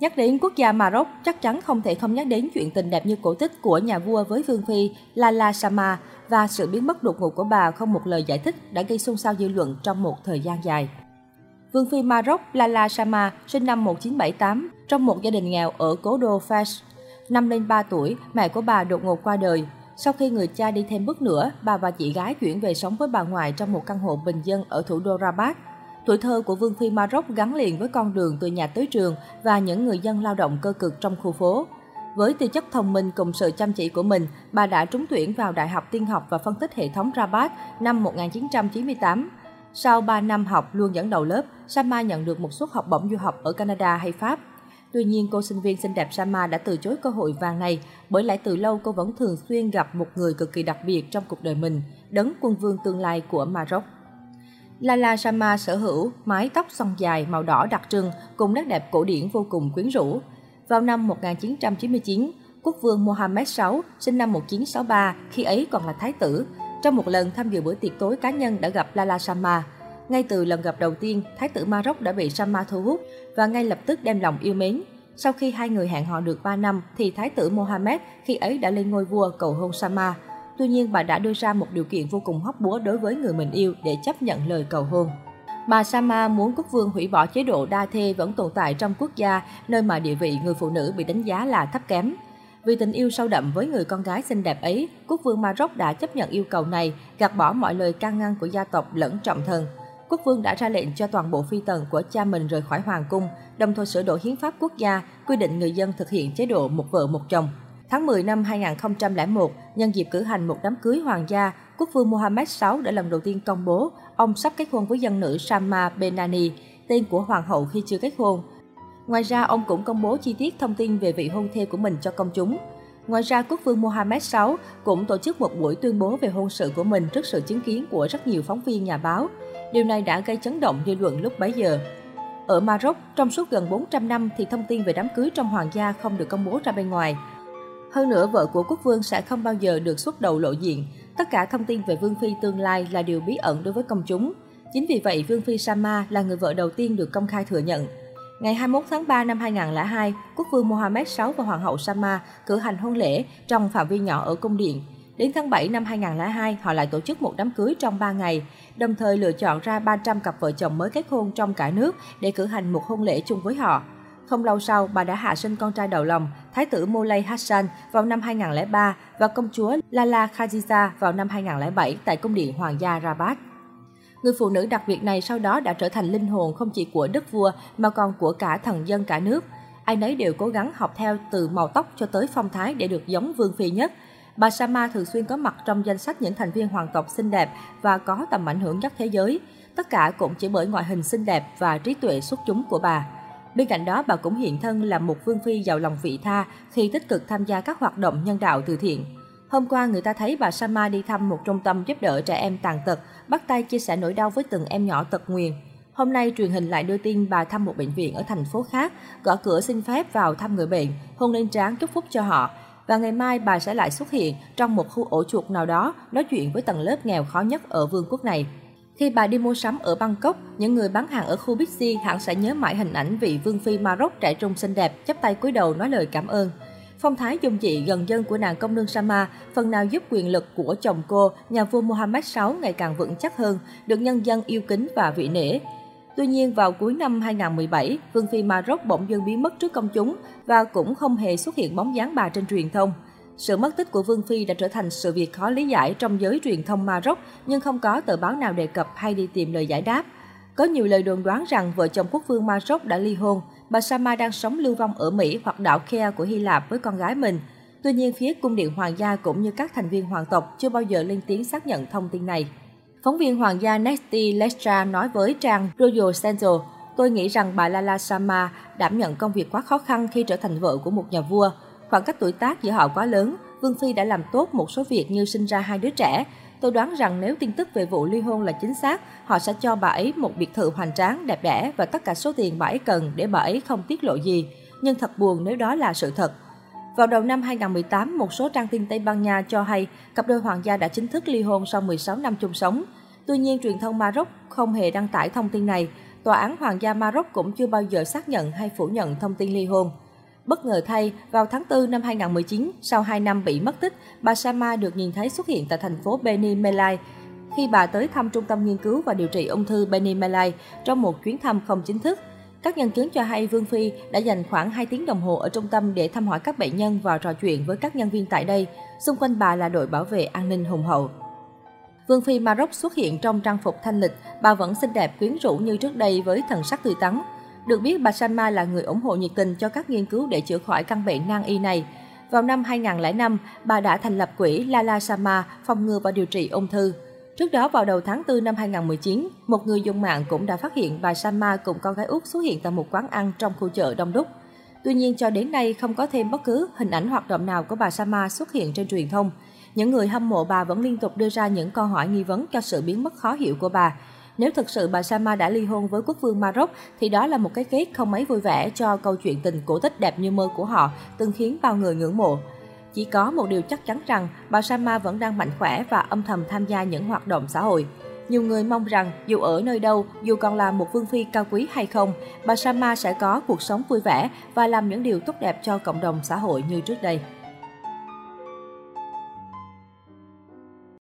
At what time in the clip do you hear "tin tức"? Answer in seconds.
277.40-277.68